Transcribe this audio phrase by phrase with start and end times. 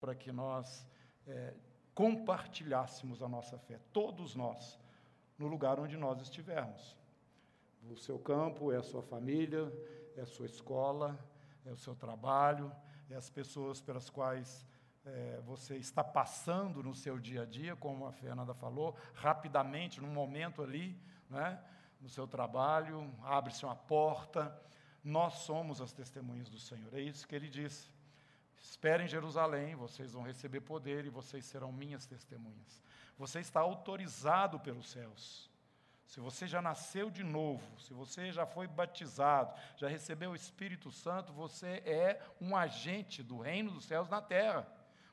[0.00, 0.86] para que nós
[1.26, 1.54] é,
[1.94, 4.78] compartilhássemos a nossa fé, todos nós,
[5.38, 6.96] no lugar onde nós estivermos.
[7.90, 9.72] O seu campo é a sua família,
[10.16, 11.18] é a sua escola,
[11.64, 12.72] é o seu trabalho,
[13.10, 14.66] é as pessoas pelas quais
[15.04, 20.12] é, você está passando no seu dia a dia, como a Fernanda falou, rapidamente, num
[20.12, 21.62] momento ali, né,
[22.00, 24.56] no seu trabalho, abre-se uma porta.
[25.02, 27.88] Nós somos as testemunhas do Senhor, é isso que ele disse.
[28.60, 32.82] Esperem em Jerusalém, vocês vão receber poder e vocês serão minhas testemunhas.
[33.16, 35.50] Você está autorizado pelos céus.
[36.06, 40.90] Se você já nasceu de novo, se você já foi batizado, já recebeu o Espírito
[40.90, 44.66] Santo, você é um agente do reino dos céus na terra,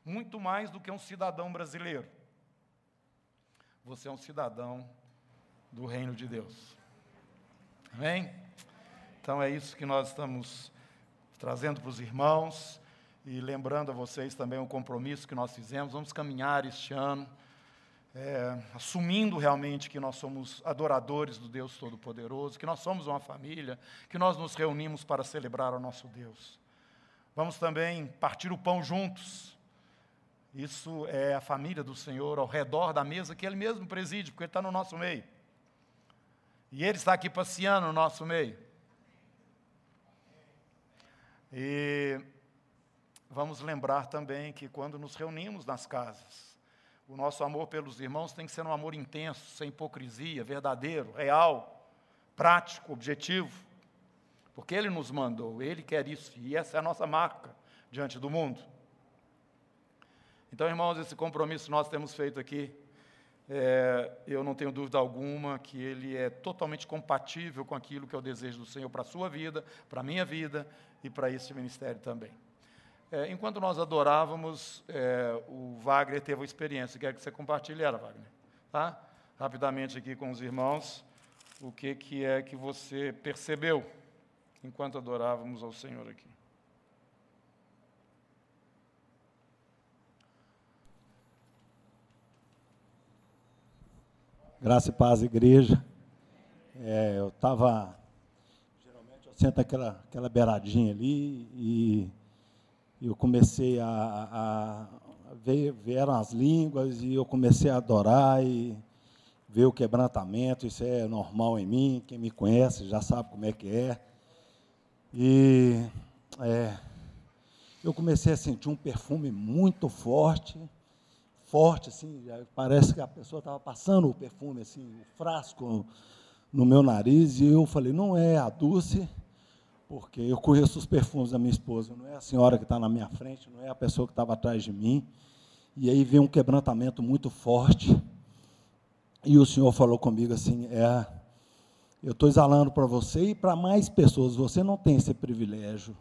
[0.05, 2.07] muito mais do que um cidadão brasileiro.
[3.83, 4.89] Você é um cidadão
[5.71, 6.77] do reino de Deus.
[7.93, 8.33] Amém?
[9.21, 10.71] Então é isso que nós estamos
[11.37, 12.79] trazendo para os irmãos
[13.25, 15.93] e lembrando a vocês também o compromisso que nós fizemos.
[15.93, 17.27] Vamos caminhar este ano
[18.13, 23.79] é, assumindo realmente que nós somos adoradores do Deus Todo-Poderoso, que nós somos uma família,
[24.09, 26.59] que nós nos reunimos para celebrar o nosso Deus.
[27.35, 29.57] Vamos também partir o pão juntos.
[30.53, 34.43] Isso é a família do Senhor ao redor da mesa que Ele mesmo preside, porque
[34.43, 35.23] Ele está no nosso meio.
[36.71, 38.57] E Ele está aqui passeando no nosso meio.
[41.51, 42.21] E
[43.35, 46.57] vamos lembrar também que quando nos reunimos nas casas,
[47.05, 51.91] o nosso amor pelos irmãos tem que ser um amor intenso, sem hipocrisia, verdadeiro, real,
[52.33, 53.51] prático, objetivo.
[54.55, 57.53] Porque Ele nos mandou, Ele quer isso, e essa é a nossa marca
[57.91, 58.57] diante do mundo.
[60.53, 62.73] Então, irmãos, esse compromisso nós temos feito aqui,
[63.49, 68.17] é, eu não tenho dúvida alguma que ele é totalmente compatível com aquilo que é
[68.17, 70.65] o desejo do Senhor para a sua vida, para a minha vida
[71.03, 72.31] e para esse ministério também.
[73.11, 76.99] É, enquanto nós adorávamos, é, o Wagner teve uma experiência.
[76.99, 78.27] Quero que você compartilhe ela, Wagner.
[78.71, 78.99] Tá?
[79.39, 81.05] Rapidamente aqui com os irmãos,
[81.61, 83.85] o que, que é que você percebeu
[84.63, 86.27] enquanto adorávamos ao Senhor aqui.
[94.61, 95.83] Graça e paz, igreja.
[96.77, 97.95] É, eu estava.
[98.83, 102.11] Geralmente eu sento aquela, aquela beiradinha ali e
[103.07, 108.75] eu comecei a, a ver, vieram as línguas e eu comecei a adorar e
[109.47, 113.51] ver o quebrantamento, isso é normal em mim, quem me conhece já sabe como é
[113.51, 113.99] que é.
[115.13, 115.85] E
[116.39, 116.75] é,
[117.83, 120.59] eu comecei a sentir um perfume muito forte,
[121.43, 122.23] forte, assim,
[122.55, 125.85] parece que a pessoa estava passando o perfume, assim, o frasco
[126.51, 129.07] no meu nariz, e eu falei, não é a Dulce,
[129.87, 132.89] porque eu conheço os perfumes da minha esposa, não é a senhora que está na
[132.89, 135.05] minha frente, não é a pessoa que estava atrás de mim.
[135.77, 137.95] E aí veio um quebrantamento muito forte.
[139.23, 141.05] E o Senhor falou comigo assim: é,
[142.01, 144.35] eu estou exalando para você e para mais pessoas.
[144.35, 145.95] Você não tem esse privilégio.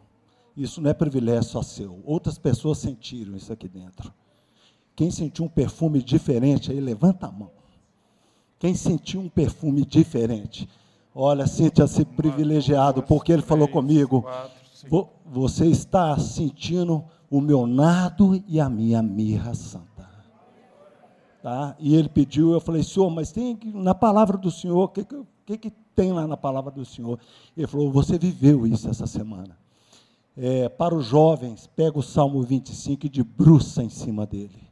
[0.55, 1.99] Isso não é privilégio só seu.
[2.05, 4.13] Outras pessoas sentiram isso aqui dentro.
[4.95, 7.51] Quem sentiu um perfume diferente, aí levanta a mão.
[8.57, 10.69] Quem sentiu um perfume diferente?
[11.17, 14.25] Olha, sinta-se privilegiado, porque ele falou comigo:
[15.25, 20.09] você está sentindo o meu nado e a minha mirra santa.
[21.41, 21.73] Tá?
[21.79, 25.05] E ele pediu, eu falei, senhor, mas tem na palavra do senhor, o que,
[25.45, 27.17] que, que, tem lá na palavra do senhor?
[27.55, 29.57] Ele falou, você viveu isso essa semana.
[30.35, 34.67] É, para os jovens, pega o Salmo 25 e debruça em cima dele.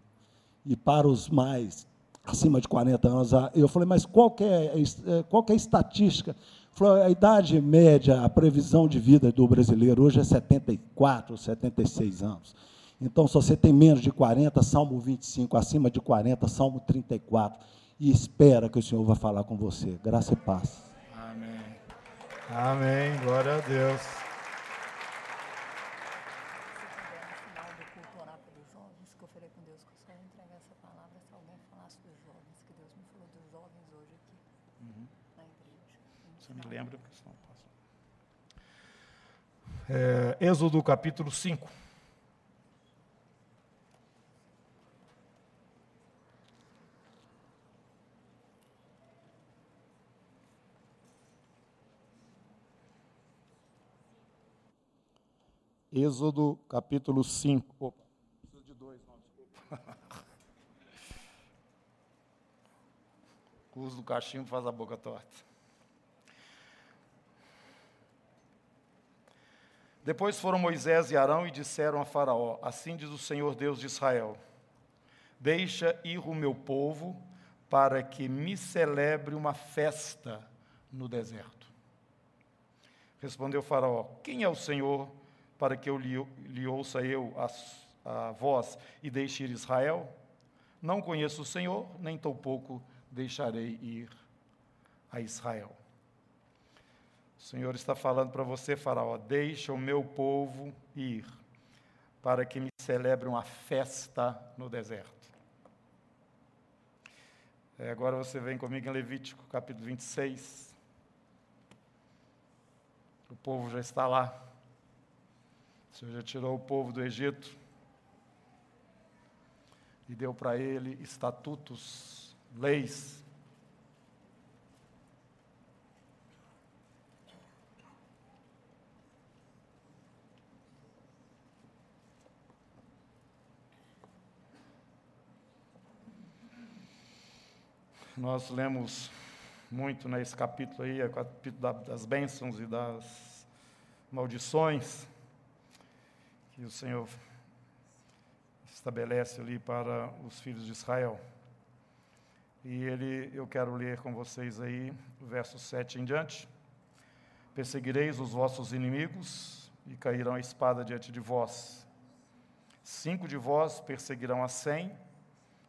[0.66, 1.88] E para os mais
[2.26, 3.32] acima de 40 anos.
[3.54, 6.36] Eu falei, mas qual que é, é, qual que é a estatística?
[6.72, 12.56] Falou, a idade média, a previsão de vida do brasileiro hoje é 74, 76 anos.
[13.00, 17.60] Então, se você tem menos de 40, Salmo 25, acima de 40, Salmo 34.
[18.00, 20.00] E espera que o Senhor vai falar com você.
[20.04, 20.82] Graça e paz.
[21.16, 21.60] Amém.
[22.50, 23.26] Amém.
[23.26, 24.02] Glória a Deus.
[36.74, 37.66] lembra, porque senão passa.
[39.90, 41.70] É, Êxodo capítulo 5.
[55.92, 57.76] Êxodo capítulo 5.
[57.80, 58.04] Opa,
[58.42, 60.26] preciso de dois, não, desculpa.
[63.76, 65.53] O uso do cachimbo faz a boca torta.
[70.04, 73.86] Depois foram Moisés e Arão e disseram a Faraó: Assim diz o Senhor Deus de
[73.86, 74.38] Israel:
[75.40, 77.22] Deixa ir o meu povo
[77.70, 80.46] para que me celebre uma festa
[80.92, 81.68] no deserto.
[83.22, 85.10] Respondeu Faraó: Quem é o Senhor
[85.58, 90.14] para que eu lhe, lhe ouça eu a, a voz e deixe ir Israel?
[90.82, 94.10] Não conheço o Senhor, nem tampouco deixarei ir
[95.10, 95.74] a Israel.
[97.44, 101.26] O Senhor está falando para você, Faraó: deixa o meu povo ir,
[102.22, 105.30] para que me celebre uma festa no deserto.
[107.78, 110.74] É, agora você vem comigo em Levítico, capítulo 26.
[113.30, 114.42] O povo já está lá.
[115.92, 117.58] O Senhor já tirou o povo do Egito
[120.08, 123.23] e deu para ele estatutos, leis
[138.16, 139.10] Nós lemos
[139.72, 143.44] muito nesse capítulo aí, é o capítulo das bênçãos e das
[144.12, 145.08] maldições
[146.52, 147.10] que o Senhor
[148.72, 151.20] estabelece ali para os filhos de Israel.
[152.64, 156.48] E ele, eu quero ler com vocês aí o verso 7 em diante.
[157.56, 161.84] Perseguireis os vossos inimigos e cairão a espada diante de vós.
[162.84, 164.96] Cinco de vós perseguirão a cem,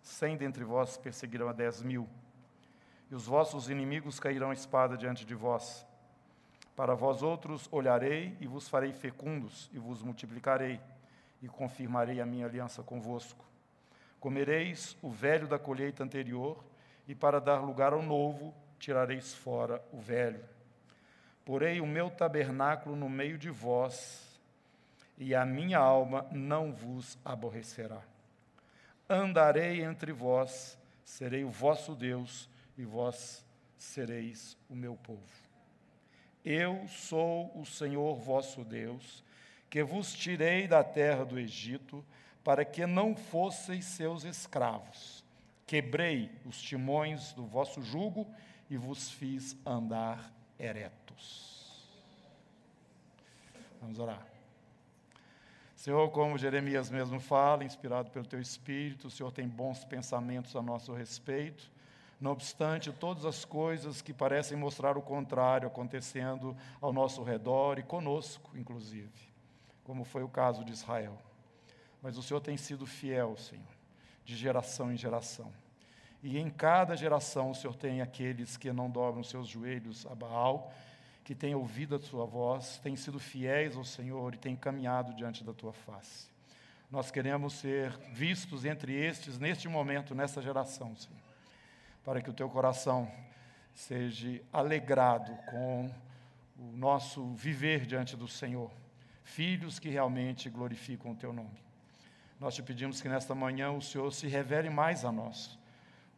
[0.03, 2.07] cem dentre vós perseguirão a dez mil
[3.15, 5.87] e os vossos inimigos cairão espada diante de vós.
[6.75, 10.81] Para vós outros olharei e vos farei fecundos, e vos multiplicarei,
[11.41, 13.45] e confirmarei a minha aliança convosco.
[14.19, 16.59] Comereis o velho da colheita anterior,
[17.07, 20.45] e para dar lugar ao novo, tirareis fora o velho.
[21.45, 24.41] Porei o meu tabernáculo no meio de vós,
[25.17, 28.03] e a minha alma não vos aborrecerá.
[29.09, 33.45] Andarei entre vós, serei o vosso Deus, e vós
[33.77, 35.23] sereis o meu povo.
[36.45, 39.25] Eu sou o Senhor vosso Deus,
[39.71, 42.05] que vos tirei da terra do Egito,
[42.43, 45.25] para que não fosseis seus escravos.
[45.67, 48.27] Quebrei os timões do vosso jugo
[48.69, 51.83] e vos fiz andar eretos.
[53.81, 54.27] Vamos orar.
[55.75, 60.63] Senhor, como Jeremias mesmo fala, inspirado pelo teu espírito, o Senhor tem bons pensamentos a
[60.63, 61.71] nosso respeito.
[62.25, 67.83] Não obstante, todas as coisas que parecem mostrar o contrário acontecendo ao nosso redor e
[67.83, 69.13] conosco, inclusive,
[69.85, 71.19] como foi o caso de Israel.
[72.01, 73.69] Mas o Senhor tem sido fiel, Senhor,
[74.25, 75.53] de geração em geração.
[76.23, 80.73] E em cada geração o Senhor tem aqueles que não dobram seus joelhos a Baal,
[81.25, 85.45] que têm ouvido a sua voz, têm sido fiéis ao Senhor e têm caminhado diante
[85.45, 86.27] da tua face.
[86.91, 91.24] Nós queremos ser vistos entre estes neste momento, nessa geração, Senhor
[92.05, 93.11] para que o teu coração
[93.75, 95.91] seja alegrado com
[96.59, 98.71] o nosso viver diante do Senhor.
[99.25, 101.65] Filhos que realmente glorificam o teu nome.
[102.39, 105.59] Nós te pedimos que nesta manhã o Senhor se revele mais a nós.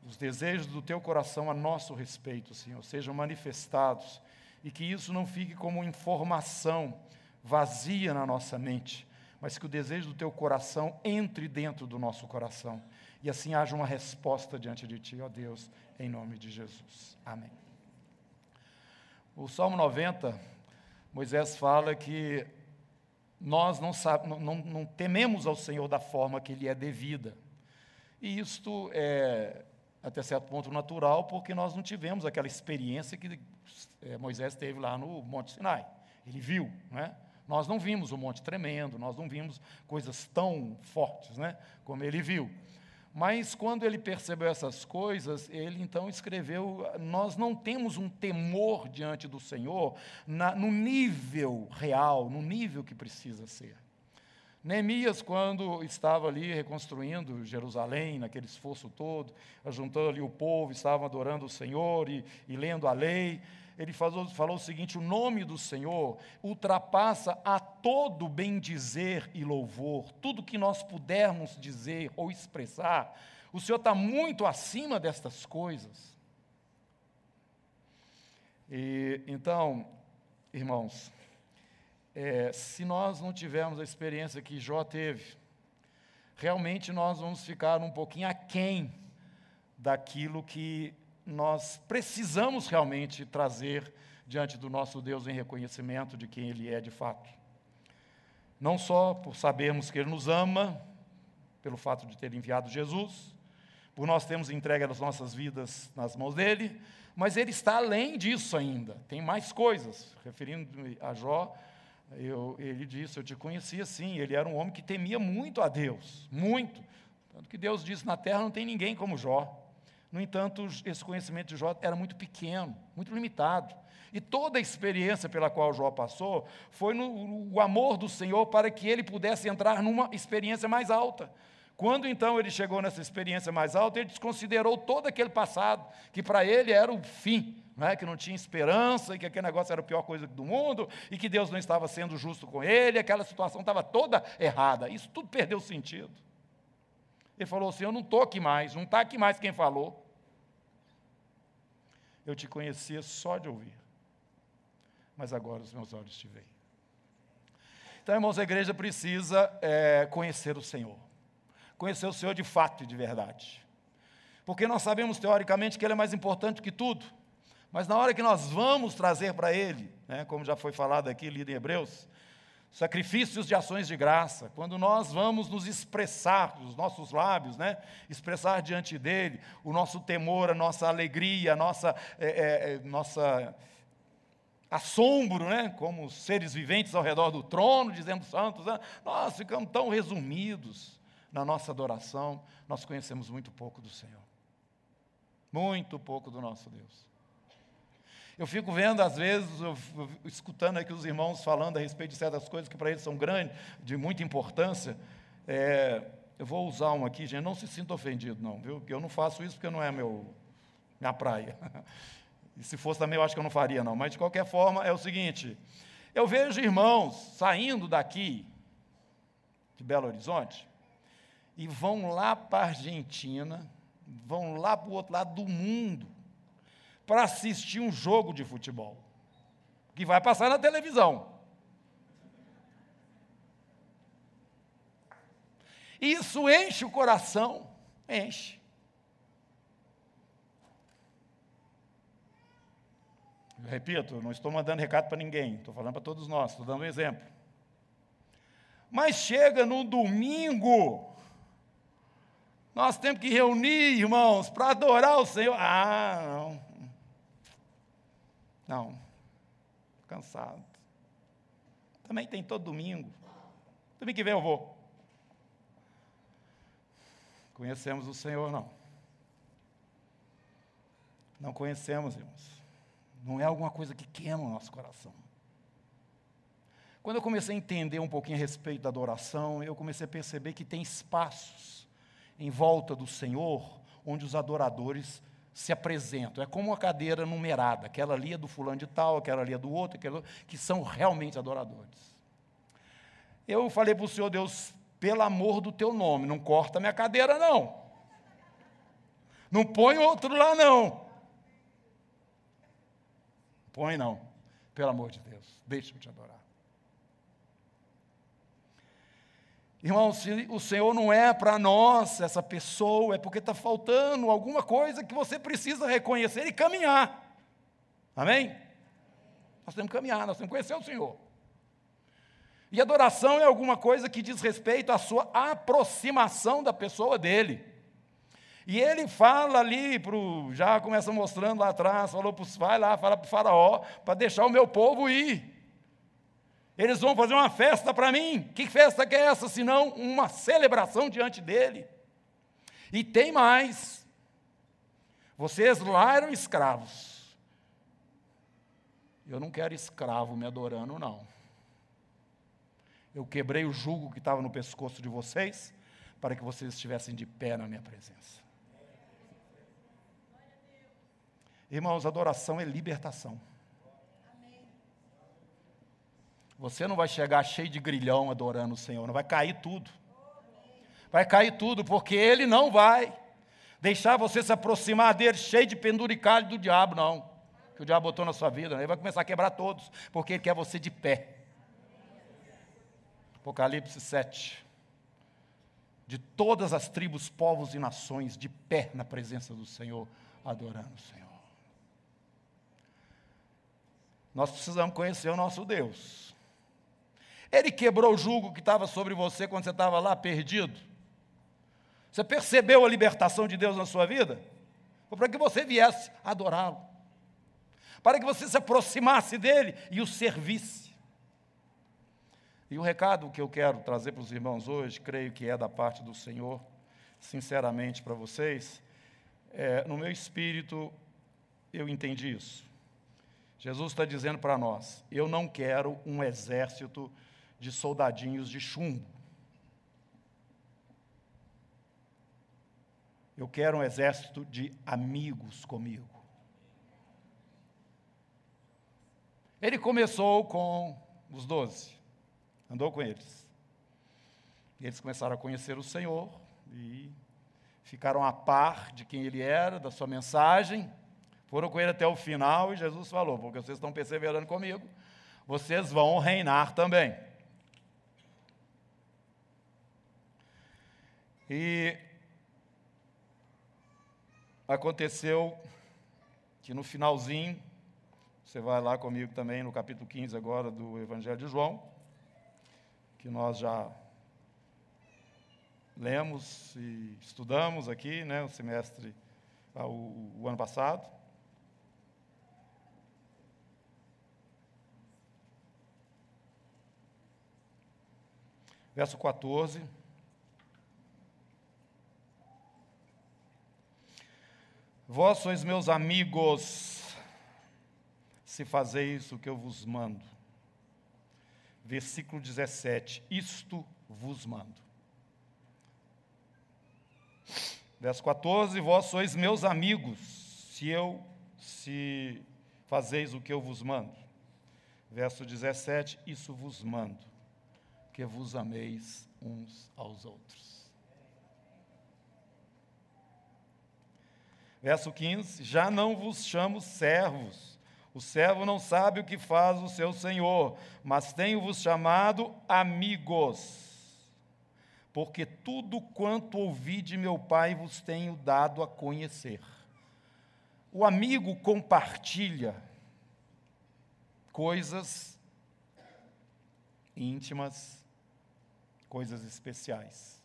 [0.04, 4.20] Os desejos do teu coração a nosso respeito, Senhor, sejam manifestados
[4.64, 6.98] e que isso não fique como informação
[7.42, 9.06] vazia na nossa mente,
[9.40, 12.82] mas que o desejo do teu coração entre dentro do nosso coração
[13.22, 17.16] e assim haja uma resposta diante de Ti, ó Deus, em nome de Jesus.
[17.24, 17.50] Amém.
[19.34, 20.38] O Salmo 90,
[21.12, 22.46] Moisés fala que
[23.40, 27.36] nós não, sabe, não, não, não tememos ao Senhor da forma que Ele é devida.
[28.20, 29.64] E isto é,
[30.02, 33.38] até certo ponto, natural, porque nós não tivemos aquela experiência que
[34.02, 35.86] é, Moisés teve lá no Monte Sinai.
[36.26, 37.14] Ele viu, né?
[37.46, 41.56] Nós não vimos o monte tremendo, nós não vimos coisas tão fortes, né?
[41.84, 42.50] Como ele viu.
[43.18, 49.26] Mas quando ele percebeu essas coisas, ele então escreveu: Nós não temos um temor diante
[49.26, 49.94] do Senhor
[50.26, 53.74] na, no nível real, no nível que precisa ser.
[54.62, 59.32] Neemias, quando estava ali reconstruindo Jerusalém, naquele esforço todo,
[59.70, 63.40] juntando ali o povo, estavam adorando o Senhor e, e lendo a lei,
[63.78, 69.44] ele falou, falou o seguinte: o nome do Senhor ultrapassa a todo bem dizer e
[69.44, 73.18] louvor, tudo que nós pudermos dizer ou expressar,
[73.52, 76.16] o Senhor está muito acima destas coisas.
[78.70, 79.86] E, então,
[80.52, 81.12] irmãos,
[82.14, 85.36] é, se nós não tivermos a experiência que Jó teve,
[86.36, 88.92] realmente nós vamos ficar um pouquinho aquém
[89.78, 90.94] daquilo que
[91.26, 93.92] nós precisamos realmente trazer
[94.26, 97.28] diante do nosso Deus em reconhecimento de quem Ele é de fato.
[98.60, 100.80] Não só por sabermos que Ele nos ama,
[101.62, 103.34] pelo fato de ter enviado Jesus,
[103.94, 106.80] por nós termos entregue as nossas vidas nas mãos dele,
[107.14, 110.14] mas Ele está além disso ainda, tem mais coisas.
[110.24, 111.56] Referindo-me a Jó,
[112.12, 114.18] eu, ele disse: Eu te conhecia sim.
[114.18, 116.80] Ele era um homem que temia muito a Deus, muito.
[117.32, 119.65] Tanto que Deus disse: Na terra não tem ninguém como Jó.
[120.16, 123.74] No entanto, esse conhecimento de Jó era muito pequeno, muito limitado.
[124.10, 128.70] E toda a experiência pela qual Jó passou foi no, no amor do Senhor para
[128.70, 131.30] que ele pudesse entrar numa experiência mais alta.
[131.76, 136.46] Quando então ele chegou nessa experiência mais alta, ele desconsiderou todo aquele passado, que para
[136.46, 137.94] ele era o fim, né?
[137.94, 141.18] que não tinha esperança, e que aquele negócio era a pior coisa do mundo, e
[141.18, 144.88] que Deus não estava sendo justo com ele, aquela situação estava toda errada.
[144.88, 146.10] Isso tudo perdeu sentido.
[147.38, 150.05] Ele falou assim: Eu não estou aqui mais, não está aqui mais quem falou.
[152.26, 153.86] Eu te conhecia só de ouvir
[155.16, 156.44] mas agora os meus olhos te veem.
[158.02, 160.96] Então, irmãos, a igreja precisa é, conhecer o Senhor.
[161.78, 163.64] Conhecer o Senhor de fato e de verdade.
[164.44, 167.04] Porque nós sabemos, teoricamente, que Ele é mais importante que tudo.
[167.72, 171.28] Mas na hora que nós vamos trazer para Ele, né, como já foi falado aqui,
[171.28, 172.08] lido em Hebreus,
[172.72, 177.78] sacrifícios de ações de graça, quando nós vamos nos expressar, os nossos lábios, né,
[178.10, 183.54] expressar diante dEle o nosso temor, a nossa alegria, a nossa, é, é, nossa
[184.70, 185.70] assombro, né?
[185.70, 188.78] como seres viventes ao redor do trono, dizendo santos, né?
[189.04, 190.98] nós ficamos tão resumidos
[191.32, 194.22] na nossa adoração, nós conhecemos muito pouco do Senhor.
[195.52, 197.05] Muito pouco do nosso Deus.
[198.38, 199.74] Eu fico vendo, às vezes, eu,
[200.26, 203.56] escutando aqui os irmãos falando a respeito de certas coisas que para eles são grandes,
[203.82, 204.94] de muita importância.
[205.48, 206.02] É,
[206.38, 208.82] eu vou usar um aqui, gente, não se sinta ofendido, não, viu?
[208.88, 210.26] Eu não faço isso porque não é meu,
[211.00, 211.56] minha praia.
[212.58, 213.94] E se fosse também, eu acho que eu não faria, não.
[213.94, 215.58] Mas, de qualquer forma, é o seguinte:
[216.14, 218.46] eu vejo irmãos saindo daqui,
[219.76, 220.66] de Belo Horizonte,
[221.54, 223.70] e vão lá para a Argentina,
[224.24, 226.06] vão lá para o outro lado do mundo,
[227.06, 228.96] para assistir um jogo de futebol,
[229.94, 231.34] que vai passar na televisão.
[236.00, 237.70] Isso enche o coração,
[238.08, 238.60] enche.
[243.62, 246.82] Eu repito, não estou mandando recado para ninguém, estou falando para todos nós, estou dando
[246.82, 247.26] um exemplo.
[248.90, 251.16] Mas chega no domingo,
[252.74, 255.56] nós temos que reunir, irmãos, para adorar o Senhor.
[255.58, 256.65] Ah, não.
[258.66, 258.98] Não.
[260.06, 260.62] Cansado.
[262.04, 263.10] Também tem todo domingo.
[263.98, 264.76] Domingo que vem eu vou.
[267.54, 268.68] Conhecemos o Senhor, não.
[271.40, 272.62] Não conhecemos, irmãos.
[273.22, 275.12] Não é alguma coisa que queima o nosso coração.
[277.02, 280.52] Quando eu comecei a entender um pouquinho a respeito da adoração, eu comecei a perceber
[280.52, 281.86] que tem espaços
[282.38, 285.22] em volta do Senhor onde os adoradores
[285.56, 286.44] se apresentam.
[286.44, 289.58] É como uma cadeira numerada, aquela ali é do fulano de tal, aquela ali é
[289.58, 292.14] do outro, aquela, que são realmente adoradores.
[293.48, 297.38] Eu falei para o Senhor Deus, pelo amor do teu nome, não corta minha cadeira,
[297.38, 297.74] não.
[299.50, 301.06] Não põe outro lá, não.
[303.72, 304.20] Põe não.
[304.74, 306.36] Pelo amor de Deus, deixa-me te adorar.
[309.86, 314.60] Irmão, se o Senhor não é para nós essa pessoa, é porque está faltando alguma
[314.60, 317.38] coisa que você precisa reconhecer e caminhar.
[318.16, 318.52] Amém?
[319.64, 321.16] Nós temos que caminhar, nós temos que conhecer o Senhor.
[322.72, 327.64] E adoração é alguma coisa que diz respeito à sua aproximação da pessoa dele.
[328.66, 333.16] E ele fala ali, pro, já começa mostrando lá atrás, falou para vai lá, fala
[333.16, 335.55] para o faraó, para deixar o meu povo ir.
[336.76, 338.50] Eles vão fazer uma festa para mim.
[338.54, 341.86] Que festa que é essa, senão uma celebração diante dele?
[342.92, 344.06] E tem mais.
[345.38, 347.36] Vocês lá eram escravos.
[349.26, 351.26] Eu não quero escravo me adorando, não.
[353.14, 355.72] Eu quebrei o jugo que estava no pescoço de vocês
[356.20, 358.44] para que vocês estivessem de pé na minha presença.
[361.70, 363.40] Irmãos, adoração é libertação.
[366.58, 369.90] Você não vai chegar cheio de grilhão adorando o Senhor, não vai cair tudo.
[371.12, 373.16] Vai cair tudo, porque Ele não vai
[373.80, 377.28] deixar você se aproximar dele cheio de penduricalho do diabo, não.
[377.76, 378.80] Que o diabo botou na sua vida, né?
[378.80, 381.36] ele vai começar a quebrar todos, porque Ele quer você de pé.
[383.36, 384.64] Apocalipse 7.
[386.06, 390.08] De todas as tribos, povos e nações, de pé na presença do Senhor,
[390.44, 391.26] adorando o Senhor.
[394.34, 396.35] Nós precisamos conhecer o nosso Deus.
[397.50, 400.78] Ele quebrou o jugo que estava sobre você quando você estava lá perdido?
[402.10, 404.40] Você percebeu a libertação de Deus na sua vida?
[405.08, 406.80] Foi para que você viesse adorá-lo,
[408.02, 410.94] para que você se aproximasse dele e o servisse.
[412.70, 415.68] E o recado que eu quero trazer para os irmãos hoje, creio que é da
[415.68, 416.60] parte do Senhor,
[417.20, 418.82] sinceramente para vocês,
[419.52, 420.92] é, no meu espírito
[421.72, 422.64] eu entendi isso.
[423.58, 427.10] Jesus está dizendo para nós: eu não quero um exército
[427.58, 429.06] de soldadinhos de chumbo.
[433.36, 436.08] Eu quero um exército de amigos comigo.
[439.60, 440.96] Ele começou com
[441.30, 441.90] os doze,
[442.70, 443.46] andou com eles.
[444.80, 446.30] E eles começaram a conhecer o Senhor
[446.72, 447.10] e
[447.82, 450.90] ficaram a par de quem ele era, da sua mensagem.
[451.46, 454.86] Foram com ele até o final e Jesus falou: porque vocês estão perseverando comigo,
[455.46, 457.16] vocês vão reinar também.
[461.48, 461.96] E
[464.66, 465.56] aconteceu
[466.60, 467.62] que no finalzinho,
[468.44, 471.80] você vai lá comigo também no capítulo 15 agora do Evangelho de João,
[473.18, 473.88] que nós já
[475.96, 479.14] lemos e estudamos aqui, né, o semestre,
[479.72, 481.08] ah, o, o ano passado.
[488.96, 489.80] Verso 14.
[495.08, 497.14] Vós sois meus amigos,
[498.44, 500.24] se fazeis o que eu vos mando.
[501.84, 504.74] Versículo 17: Isto vos mando.
[508.00, 510.18] Verso 14: Vós sois meus amigos,
[510.72, 511.24] se eu
[511.56, 512.42] se
[512.88, 514.16] fazeis o que eu vos mando.
[515.08, 517.24] Verso 17: Isso vos mando,
[518.12, 520.75] que vos ameis uns aos outros.
[524.86, 527.76] Verso 15: Já não vos chamo servos.
[528.14, 534.24] O servo não sabe o que faz o seu senhor, mas tenho-vos chamado amigos.
[535.12, 539.60] Porque tudo quanto ouvi de meu Pai vos tenho dado a conhecer.
[540.92, 542.80] O amigo compartilha
[544.52, 545.36] coisas
[547.16, 548.06] íntimas,
[549.08, 550.40] coisas especiais.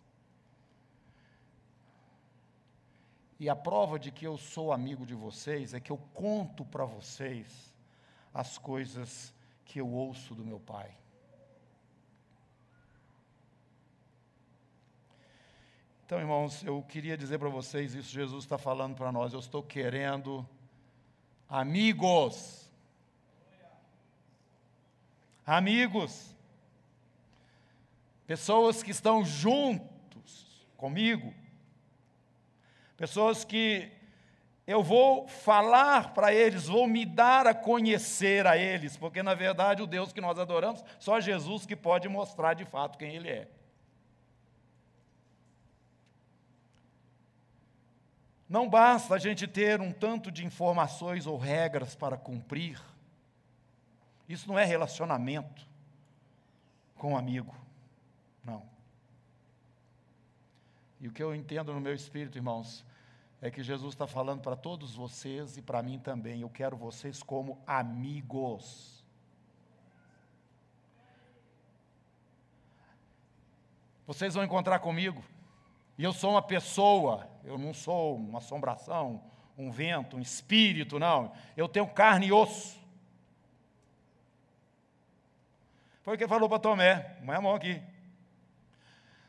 [3.42, 6.86] E a prova de que eu sou amigo de vocês é que eu conto para
[6.86, 7.74] vocês
[8.32, 9.34] as coisas
[9.66, 10.96] que eu ouço do meu pai.
[16.06, 19.34] Então, irmãos, eu queria dizer para vocês isso, Jesus está falando para nós.
[19.34, 20.48] Eu estou querendo
[21.50, 22.72] amigos.
[25.44, 26.36] Amigos.
[28.28, 31.41] Pessoas que estão juntos comigo
[33.02, 33.92] Pessoas que
[34.68, 39.82] eu vou falar para eles, vou me dar a conhecer a eles, porque na verdade
[39.82, 43.48] o Deus que nós adoramos, só Jesus que pode mostrar de fato quem Ele é.
[48.48, 52.80] Não basta a gente ter um tanto de informações ou regras para cumprir.
[54.30, 55.68] Isso não é relacionamento
[57.00, 57.56] com um amigo.
[58.46, 58.71] Não.
[61.02, 62.86] E o que eu entendo no meu espírito, irmãos,
[63.42, 66.42] é que Jesus está falando para todos vocês e para mim também.
[66.42, 69.04] Eu quero vocês como amigos.
[74.06, 75.24] Vocês vão encontrar comigo.
[75.98, 79.24] E eu sou uma pessoa, eu não sou uma assombração,
[79.58, 81.32] um vento, um espírito, não.
[81.58, 82.80] Eu tenho carne e osso.
[86.04, 87.82] Foi o que falou para Tomé, põe a mão aqui.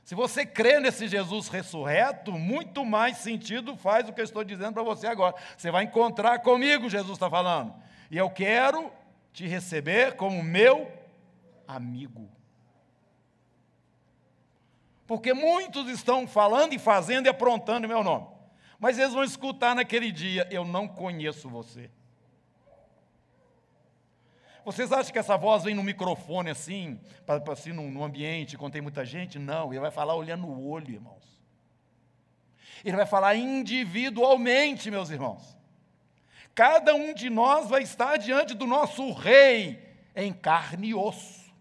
[0.05, 4.75] Se você crê nesse Jesus ressurreto, muito mais sentido faz o que eu estou dizendo
[4.75, 5.35] para você agora.
[5.57, 7.73] Você vai encontrar comigo, Jesus está falando.
[8.11, 8.93] E eu quero
[9.33, 10.91] te receber como meu
[11.67, 12.29] amigo.
[15.07, 18.27] Porque muitos estão falando e fazendo e aprontando em meu nome.
[18.79, 21.91] Mas eles vão escutar naquele dia: Eu não conheço você.
[24.65, 28.73] Vocês acham que essa voz vem no microfone assim, para, assim num, num ambiente quando
[28.73, 29.39] tem muita gente?
[29.39, 31.41] Não, ele vai falar olhando no olho, irmãos.
[32.85, 35.57] Ele vai falar individualmente, meus irmãos.
[36.55, 41.53] Cada um de nós vai estar diante do nosso rei em carne e osso.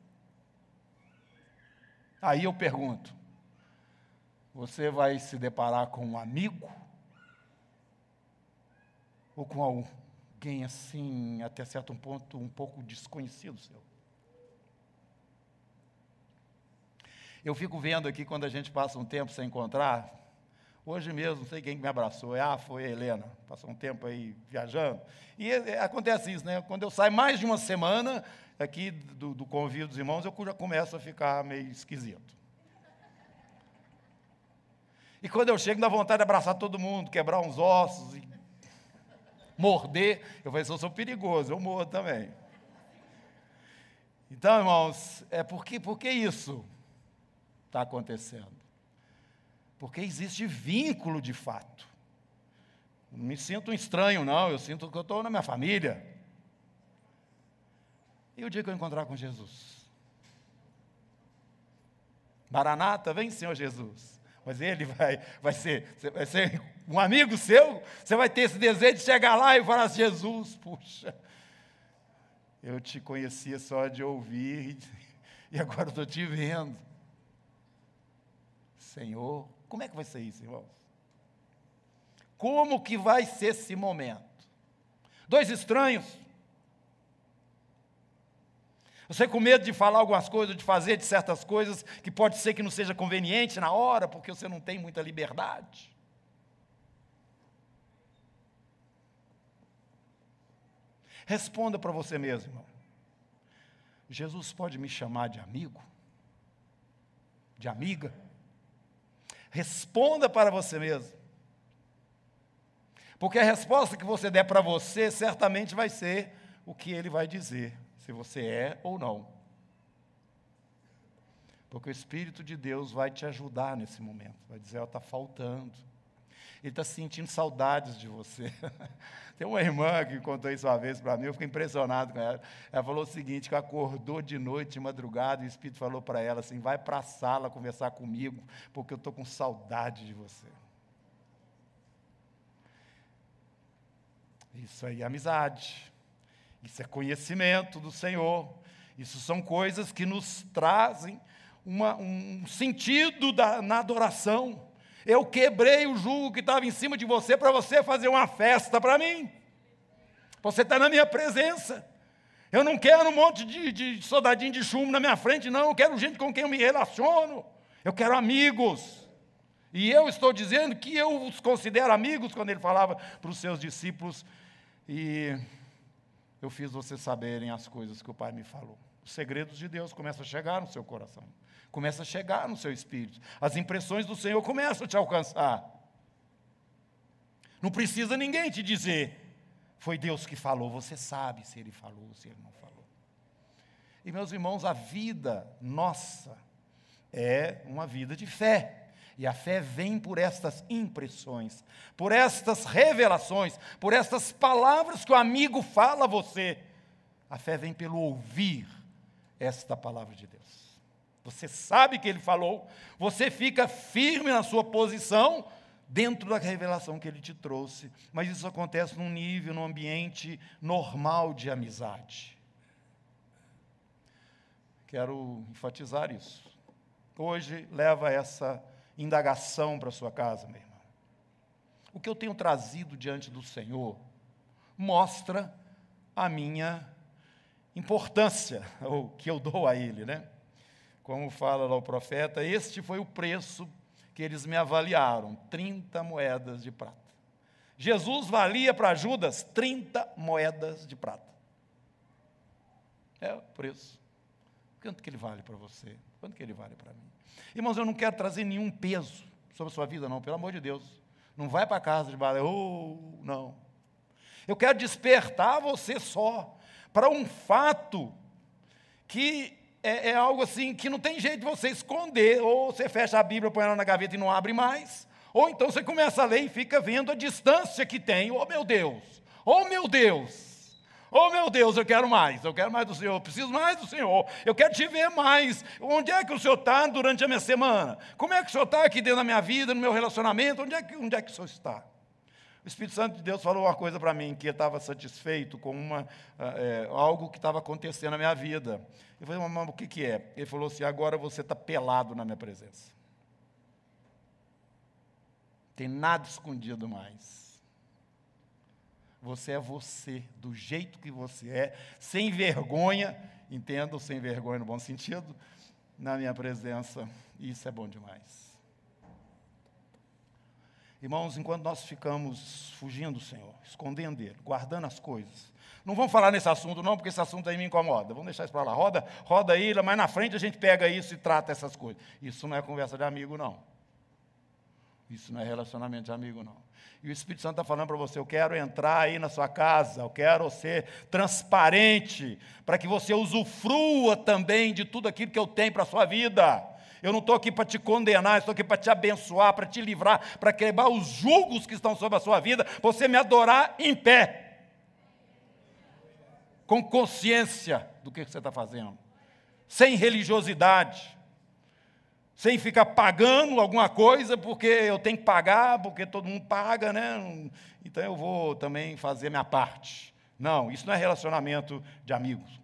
[2.21, 3.13] Aí eu pergunto:
[4.53, 6.71] você vai se deparar com um amigo?
[9.35, 9.85] Ou com
[10.41, 13.79] alguém assim, até certo ponto, um pouco desconhecido seu.
[17.45, 20.09] Eu fico vendo aqui quando a gente passa um tempo sem encontrar.
[20.83, 22.33] Hoje mesmo, não sei quem me abraçou.
[22.33, 23.25] Ah, foi a Helena.
[23.47, 24.99] Passou um tempo aí viajando.
[25.37, 26.59] E é, é, acontece isso, né?
[26.61, 28.23] Quando eu saio mais de uma semana
[28.57, 32.35] aqui do, do convívio dos irmãos, eu já começo a ficar meio esquisito.
[35.21, 38.30] E quando eu chego, dá vontade de abraçar todo mundo, quebrar uns ossos e
[39.61, 40.21] morder.
[40.43, 42.33] Eu falei, eu sou perigoso, eu morro também.
[44.29, 46.65] Então, irmãos, é porque, por que isso
[47.67, 48.51] está acontecendo?
[49.77, 51.87] Porque existe vínculo de fato.
[53.11, 56.05] Não me sinto um estranho, não, eu sinto que eu estou na minha família.
[58.37, 59.85] E o dia que eu encontrar com Jesus?
[62.49, 64.19] Maranata, vem, Senhor Jesus.
[64.45, 68.95] Mas ele vai, vai, ser, vai ser um amigo seu, você vai ter esse desejo
[68.95, 71.15] de chegar lá e falar: Jesus, puxa,
[72.61, 74.77] eu te conhecia só de ouvir
[75.51, 76.77] e agora estou te vendo.
[78.77, 80.65] Senhor, como é que vai ser isso, irmãos?
[82.37, 84.21] Como que vai ser esse momento?
[85.27, 86.05] Dois estranhos.
[89.07, 92.53] Você com medo de falar algumas coisas, de fazer de certas coisas que pode ser
[92.53, 95.90] que não seja conveniente na hora, porque você não tem muita liberdade.
[101.25, 102.65] Responda para você mesmo, irmão.
[104.09, 105.81] Jesus pode me chamar de amigo?
[107.57, 108.13] De amiga?
[109.49, 111.13] Responda para você mesmo.
[113.17, 116.33] Porque a resposta que você der para você certamente vai ser
[116.65, 119.27] o que ele vai dizer, se você é ou não.
[121.69, 125.71] Porque o Espírito de Deus vai te ajudar nesse momento, vai dizer: está faltando.
[126.63, 128.53] Ele está sentindo saudades de você.
[129.37, 132.39] Tem uma irmã que contou isso uma vez para mim, eu fiquei impressionado com ela.
[132.71, 136.21] Ela falou o seguinte: que acordou de noite, de madrugada, e o Espírito falou para
[136.21, 140.45] ela assim: vai para a sala conversar comigo, porque eu estou com saudade de você.
[144.53, 145.91] Isso aí é amizade.
[146.61, 148.53] Isso é conhecimento do Senhor.
[148.97, 151.19] Isso são coisas que nos trazem
[151.65, 154.70] uma, um sentido da, na adoração.
[155.05, 158.79] Eu quebrei o jugo que estava em cima de você para você fazer uma festa
[158.79, 159.31] para mim.
[160.41, 161.87] Você está na minha presença.
[162.51, 165.69] Eu não quero um monte de, de soldadinho de chumbo na minha frente, não.
[165.69, 167.45] Eu quero gente com quem eu me relaciono.
[167.83, 169.07] Eu quero amigos.
[169.73, 173.59] E eu estou dizendo que eu os considero amigos quando ele falava para os seus
[173.59, 174.25] discípulos.
[174.87, 175.35] E
[176.41, 178.77] eu fiz vocês saberem as coisas que o Pai me falou.
[179.03, 181.23] Os segredos de Deus começam a chegar no seu coração
[181.71, 183.19] começa a chegar no seu espírito.
[183.39, 185.63] As impressões do Senhor começam a te alcançar.
[187.61, 189.19] Não precisa ninguém te dizer,
[189.77, 192.83] foi Deus que falou, você sabe se Ele falou ou se Ele não falou.
[194.03, 196.37] E meus irmãos, a vida nossa
[197.13, 198.77] é uma vida de fé.
[199.17, 201.63] E a fé vem por estas impressões,
[201.95, 206.57] por estas revelações, por estas palavras que o amigo fala a você.
[207.29, 208.67] A fé vem pelo ouvir
[209.39, 210.70] esta palavra de Deus.
[211.23, 215.45] Você sabe que ele falou, você fica firme na sua posição
[215.87, 217.91] dentro da revelação que ele te trouxe.
[218.11, 222.37] Mas isso acontece num nível, num ambiente normal de amizade.
[224.87, 226.49] Quero enfatizar isso.
[227.17, 228.63] Hoje leva essa
[228.97, 230.81] indagação para sua casa, meu irmão.
[231.93, 233.95] O que eu tenho trazido diante do Senhor
[234.77, 235.53] mostra
[236.15, 236.87] a minha
[237.75, 240.27] importância, ou que eu dou a Ele, né?
[241.03, 243.67] Como fala lá o profeta, este foi o preço
[244.13, 247.01] que eles me avaliaram: 30 moedas de prata.
[247.77, 251.31] Jesus valia para Judas 30 moedas de prata.
[253.19, 253.99] É o preço.
[254.81, 255.95] Quanto que ele vale para você?
[256.19, 257.11] Quanto que ele vale para mim?
[257.55, 260.59] Irmãos, eu não quero trazer nenhum peso sobre a sua vida, não, pelo amor de
[260.59, 261.01] Deus.
[261.35, 263.55] Não vai para casa de bala, oh, não.
[264.47, 266.57] Eu quero despertar você só
[266.91, 268.13] para um fato
[269.07, 272.41] que é, é, algo assim que não tem jeito de você esconder.
[272.41, 275.07] Ou você fecha a Bíblia, põe ela na gaveta e não abre mais.
[275.33, 278.31] Ou então você começa a ler e fica vendo a distância que tem.
[278.31, 279.01] Oh meu Deus!
[279.45, 280.51] Oh meu Deus!
[281.13, 283.85] Oh meu Deus, eu quero mais, eu quero mais do Senhor, eu preciso mais do
[283.85, 285.65] Senhor, eu quero te ver mais.
[285.81, 287.97] Onde é que o Senhor está durante a minha semana?
[288.17, 290.61] Como é que o Senhor está aqui dentro da minha vida, no meu relacionamento?
[290.61, 291.83] Onde é que, onde é que o Senhor está?
[292.63, 295.71] O Espírito Santo de Deus falou uma coisa para mim, que eu estava satisfeito com
[295.71, 298.79] uma, é, algo que estava acontecendo na minha vida.
[299.19, 300.31] Eu falei, mas o que, que é?
[300.37, 302.91] Ele falou assim: agora você está pelado na minha presença.
[305.75, 307.59] Tem nada escondido mais.
[309.23, 313.17] Você é você, do jeito que você é, sem vergonha,
[313.49, 315.35] entendo, sem vergonha no bom sentido,
[315.97, 317.07] na minha presença,
[317.39, 318.50] isso é bom demais.
[321.01, 325.51] Irmãos, enquanto nós ficamos fugindo do Senhor, escondendo Ele, guardando as coisas,
[325.83, 328.09] não vamos falar nesse assunto, não, porque esse assunto aí me incomoda.
[328.13, 328.73] Vamos deixar isso para lá.
[328.73, 332.01] Roda, roda aí, mas na frente a gente pega isso e trata essas coisas.
[332.21, 333.57] Isso não é conversa de amigo, não.
[335.09, 336.55] Isso não é relacionamento de amigo, não.
[337.03, 340.01] E o Espírito Santo está falando para você: eu quero entrar aí na sua casa,
[340.01, 345.73] eu quero ser transparente, para que você usufrua também de tudo aquilo que eu tenho
[345.73, 346.63] para a sua vida.
[347.01, 350.37] Eu não estou aqui para te condenar, estou aqui para te abençoar, para te livrar,
[350.39, 354.59] para quebrar os julgos que estão sobre a sua vida, você me adorar em pé,
[356.67, 358.97] com consciência do que você está fazendo,
[359.67, 361.19] sem religiosidade
[362.41, 367.51] sem ficar pagando alguma coisa, porque eu tenho que pagar, porque todo mundo paga, né?
[367.85, 370.11] Então eu vou também fazer minha parte.
[370.39, 372.60] Não, isso não é relacionamento de amigos.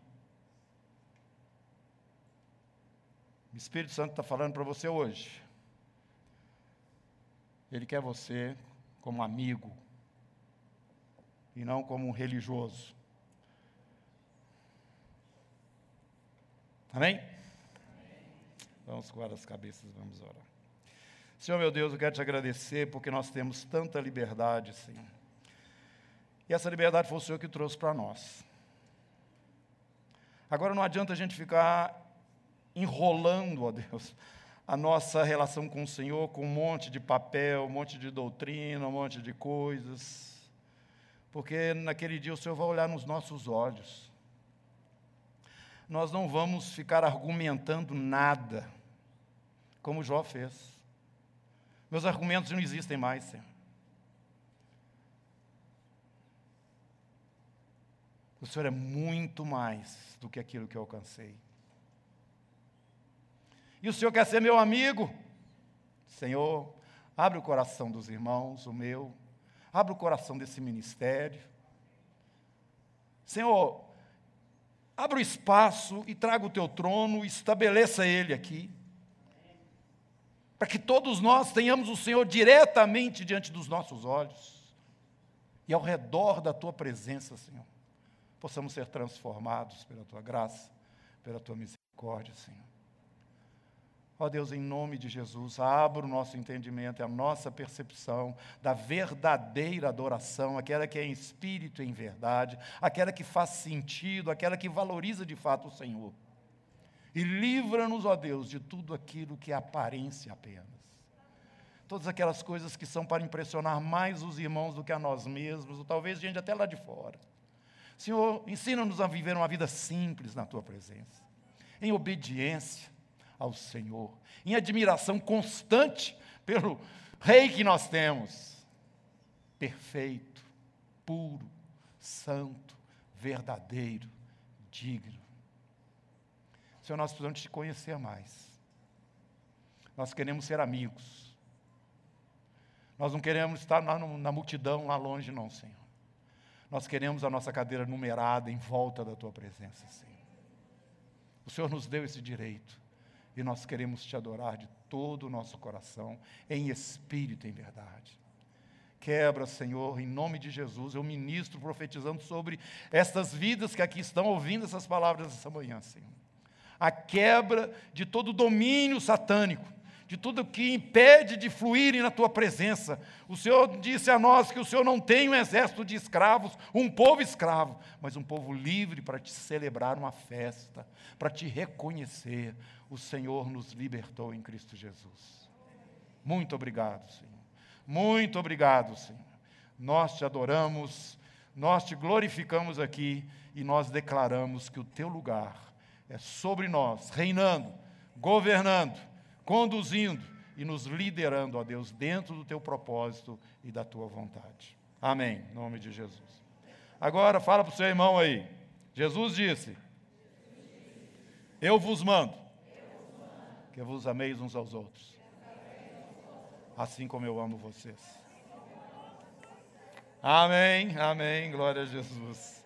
[3.58, 5.42] O Espírito Santo está falando para você hoje.
[7.72, 8.56] Ele quer você
[9.02, 9.76] como amigo
[11.56, 12.96] e não como um religioso.
[16.94, 17.20] Amém?
[18.86, 20.36] Vamos com as cabeças, vamos orar.
[21.40, 25.04] Senhor meu Deus, eu quero te agradecer porque nós temos tanta liberdade, Senhor.
[26.48, 28.46] E essa liberdade foi o Senhor que trouxe para nós.
[30.48, 32.07] Agora não adianta a gente ficar
[32.78, 34.16] enrolando, ó Deus,
[34.68, 38.88] a nossa relação com o Senhor com um monte de papel, um monte de doutrina,
[38.88, 40.38] um monte de coisas.
[41.32, 44.12] Porque naquele dia o Senhor vai olhar nos nossos olhos.
[45.90, 48.70] Nós não vamos ficar argumentando nada
[49.82, 50.78] como Jó fez.
[51.90, 53.46] Meus argumentos não existem mais, Senhor.
[58.42, 61.36] O Senhor é muito mais do que aquilo que eu alcancei.
[63.88, 65.10] E o Senhor quer ser meu amigo?
[66.08, 66.76] Senhor,
[67.16, 69.16] abre o coração dos irmãos, o meu,
[69.72, 71.40] abre o coração desse ministério.
[73.24, 73.82] Senhor,
[74.98, 78.70] abre o espaço e traga o teu trono, estabeleça ele aqui
[80.60, 84.76] para que todos nós tenhamos o Senhor diretamente diante dos nossos olhos
[85.66, 87.66] e ao redor da tua presença, Senhor,
[88.38, 90.70] possamos ser transformados pela tua graça,
[91.24, 92.77] pela tua misericórdia, Senhor.
[94.20, 98.74] Ó Deus, em nome de Jesus, abra o nosso entendimento e a nossa percepção da
[98.74, 104.58] verdadeira adoração, aquela que é em espírito e em verdade, aquela que faz sentido, aquela
[104.58, 106.12] que valoriza de fato o Senhor.
[107.14, 110.66] E livra-nos, ó Deus, de tudo aquilo que é aparência apenas.
[111.88, 115.78] Todas aquelas coisas que são para impressionar mais os irmãos do que a nós mesmos,
[115.78, 117.20] ou talvez gente até lá de fora.
[117.98, 121.24] Senhor, ensina-nos a viver uma vida simples na tua presença,
[121.80, 122.97] em obediência
[123.40, 124.12] ao Senhor,
[124.46, 126.80] em admiração constante pelo
[127.20, 128.58] Rei que nós temos,
[129.58, 130.42] perfeito,
[131.06, 131.50] puro,
[132.00, 132.78] santo,
[133.16, 134.08] verdadeiro,
[134.70, 135.18] digno.
[136.84, 138.48] Senhor, nós precisamos te conhecer mais.
[139.96, 141.36] Nós queremos ser amigos.
[142.98, 145.76] Nós não queremos estar na, na multidão lá longe, não, Senhor.
[146.70, 150.16] Nós queremos a nossa cadeira numerada em volta da tua presença, Senhor.
[151.46, 152.80] O Senhor nos deu esse direito
[153.40, 156.20] e nós queremos te adorar de todo o nosso coração,
[156.50, 158.20] em espírito e em verdade.
[159.00, 160.96] Quebra, Senhor, em nome de Jesus.
[160.96, 162.60] Eu ministro profetizando sobre
[162.92, 166.18] estas vidas que aqui estão ouvindo essas palavras essa manhã, Senhor
[166.80, 169.66] a quebra de todo domínio satânico,
[170.08, 173.00] de tudo que impede de fluírem na tua presença.
[173.28, 176.90] O Senhor disse a nós que o Senhor não tem um exército de escravos, um
[176.90, 180.88] povo escravo, mas um povo livre para te celebrar uma festa,
[181.20, 182.56] para te reconhecer.
[182.90, 185.50] O Senhor nos libertou em Cristo Jesus.
[186.24, 187.32] Muito obrigado, Senhor.
[187.86, 189.22] Muito obrigado, Senhor.
[189.78, 191.18] Nós te adoramos,
[191.56, 193.24] nós te glorificamos aqui
[193.54, 195.74] e nós declaramos que o teu lugar
[196.10, 197.74] é sobre nós, reinando,
[198.16, 199.00] governando,
[199.44, 200.24] conduzindo
[200.56, 204.78] e nos liderando, ó Deus, dentro do teu propósito e da tua vontade.
[205.02, 205.46] Amém.
[205.52, 206.44] Em nome de Jesus.
[207.00, 208.46] Agora fala para o seu irmão aí.
[208.94, 209.78] Jesus disse:
[211.62, 212.47] Eu vos mando
[213.78, 215.14] que vos ameis uns aos outros,
[216.76, 218.20] assim como eu amo vocês.
[220.20, 222.57] Amém, amém, glória a Jesus.